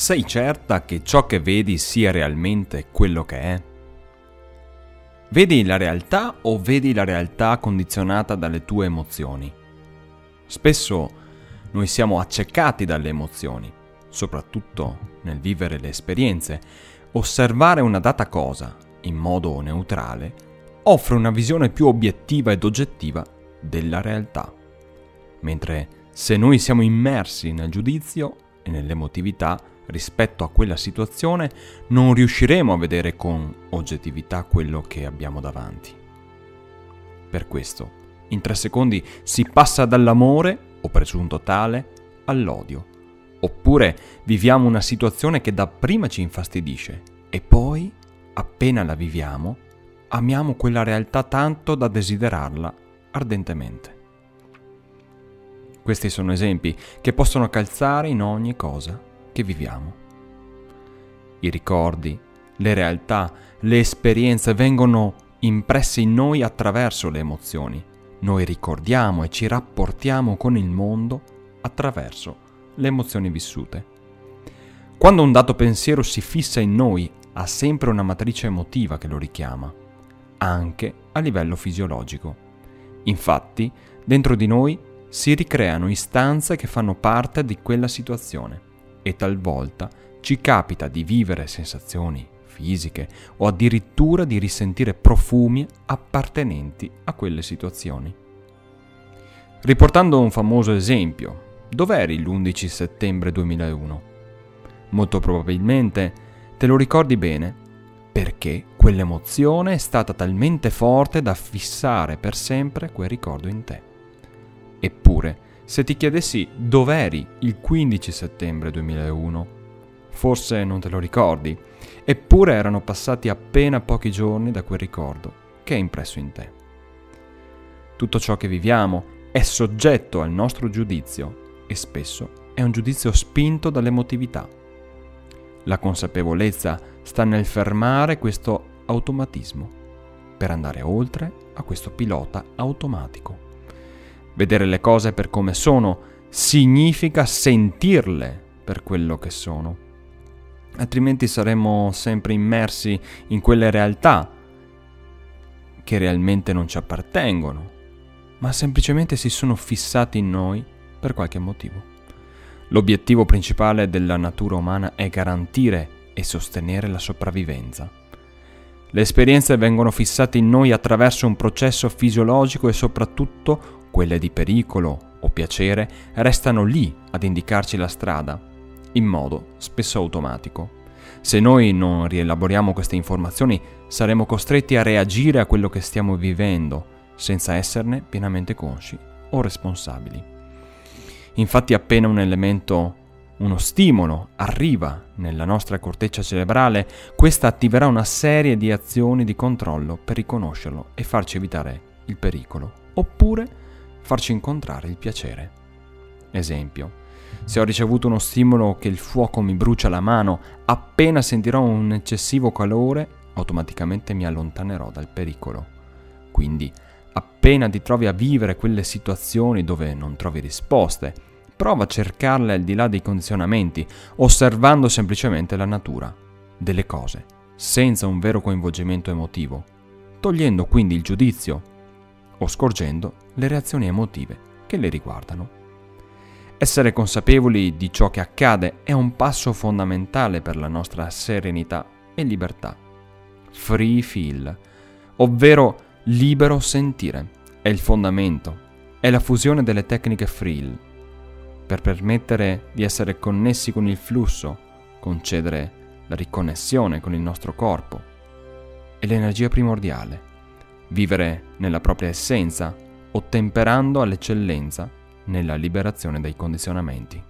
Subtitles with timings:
[0.00, 3.62] sei certa che ciò che vedi sia realmente quello che è?
[5.28, 9.52] Vedi la realtà o vedi la realtà condizionata dalle tue emozioni?
[10.46, 11.10] Spesso
[11.72, 13.70] noi siamo accecati dalle emozioni,
[14.08, 16.60] soprattutto nel vivere le esperienze.
[17.12, 20.32] Osservare una data cosa in modo neutrale
[20.84, 23.22] offre una visione più obiettiva ed oggettiva
[23.60, 24.50] della realtà.
[25.40, 31.50] Mentre se noi siamo immersi nel giudizio e nell'emotività, rispetto a quella situazione
[31.88, 35.94] non riusciremo a vedere con oggettività quello che abbiamo davanti.
[37.28, 37.98] Per questo,
[38.28, 41.92] in tre secondi si passa dall'amore, o presunto tale,
[42.24, 42.86] all'odio.
[43.40, 47.92] Oppure viviamo una situazione che dapprima ci infastidisce e poi,
[48.34, 49.56] appena la viviamo,
[50.08, 52.74] amiamo quella realtà tanto da desiderarla
[53.12, 53.98] ardentemente.
[55.82, 60.00] Questi sono esempi che possono calzare in ogni cosa che viviamo.
[61.40, 62.18] I ricordi,
[62.56, 67.82] le realtà, le esperienze vengono impresse in noi attraverso le emozioni.
[68.20, 71.22] Noi ricordiamo e ci rapportiamo con il mondo
[71.62, 73.84] attraverso le emozioni vissute.
[74.98, 79.16] Quando un dato pensiero si fissa in noi, ha sempre una matrice emotiva che lo
[79.16, 79.72] richiama,
[80.38, 82.48] anche a livello fisiologico.
[83.04, 83.70] Infatti,
[84.04, 84.78] dentro di noi
[85.08, 88.68] si ricreano istanze che fanno parte di quella situazione
[89.02, 89.88] e talvolta
[90.20, 92.26] ci capita di vivere sensazioni
[92.60, 98.14] fisiche o addirittura di risentire profumi appartenenti a quelle situazioni.
[99.62, 104.02] Riportando un famoso esempio, dov'eri l'11 settembre 2001?
[104.90, 106.12] Molto probabilmente
[106.58, 107.68] te lo ricordi bene
[108.12, 113.82] perché quell'emozione è stata talmente forte da fissare per sempre quel ricordo in te.
[114.80, 115.38] Eppure,
[115.70, 119.46] se ti chiedessi dov'eri il 15 settembre 2001,
[120.10, 121.56] forse non te lo ricordi,
[122.04, 126.52] eppure erano passati appena pochi giorni da quel ricordo che è impresso in te.
[127.94, 133.70] Tutto ciò che viviamo è soggetto al nostro giudizio e spesso è un giudizio spinto
[133.70, 134.48] dall'emotività.
[135.66, 139.70] La consapevolezza sta nel fermare questo automatismo
[140.36, 143.49] per andare oltre a questo pilota automatico.
[144.40, 145.98] Vedere le cose per come sono
[146.30, 149.76] significa sentirle per quello che sono.
[150.76, 154.30] Altrimenti saremmo sempre immersi in quelle realtà
[155.84, 157.70] che realmente non ci appartengono,
[158.38, 160.64] ma semplicemente si sono fissati in noi
[160.98, 161.82] per qualche motivo.
[162.68, 167.90] L'obiettivo principale della natura umana è garantire e sostenere la sopravvivenza.
[168.92, 174.98] Le esperienze vengono fissate in noi attraverso un processo fisiologico e soprattutto quelle di pericolo
[175.20, 178.40] o piacere restano lì ad indicarci la strada,
[178.92, 180.78] in modo spesso automatico.
[181.20, 186.98] Se noi non rielaboriamo queste informazioni, saremo costretti a reagire a quello che stiamo vivendo,
[187.14, 188.98] senza esserne pienamente consci
[189.30, 190.22] o responsabili.
[191.34, 192.96] Infatti appena un elemento,
[193.38, 196.86] uno stimolo, arriva nella nostra corteccia cerebrale,
[197.16, 202.72] questa attiverà una serie di azioni di controllo per riconoscerlo e farci evitare il pericolo,
[202.94, 203.46] oppure
[204.02, 205.50] farci incontrare il piacere.
[206.30, 206.98] Esempio,
[207.44, 211.92] se ho ricevuto uno stimolo che il fuoco mi brucia la mano, appena sentirò un
[211.92, 215.66] eccessivo calore, automaticamente mi allontanerò dal pericolo.
[216.30, 216.72] Quindi,
[217.12, 221.12] appena ti trovi a vivere quelle situazioni dove non trovi risposte,
[221.56, 223.86] prova a cercarle al di là dei condizionamenti,
[224.16, 226.14] osservando semplicemente la natura
[226.56, 227.24] delle cose,
[227.56, 229.64] senza un vero coinvolgimento emotivo,
[230.20, 231.62] togliendo quindi il giudizio
[232.40, 235.58] o scorgendo le reazioni emotive che le riguardano.
[236.58, 242.22] Essere consapevoli di ciò che accade è un passo fondamentale per la nostra serenità e
[242.22, 242.76] libertà.
[243.50, 244.58] Free feel,
[245.16, 247.30] ovvero libero sentire,
[247.62, 248.68] è il fondamento,
[249.00, 250.88] è la fusione delle tecniche free
[251.66, 254.58] per permettere di essere connessi con il flusso,
[254.98, 255.72] concedere
[256.08, 258.02] la riconnessione con il nostro corpo
[258.98, 260.29] e l'energia primordiale
[260.90, 262.74] vivere nella propria essenza,
[263.12, 264.88] ottemperando all'eccellenza
[265.24, 267.29] nella liberazione dai condizionamenti.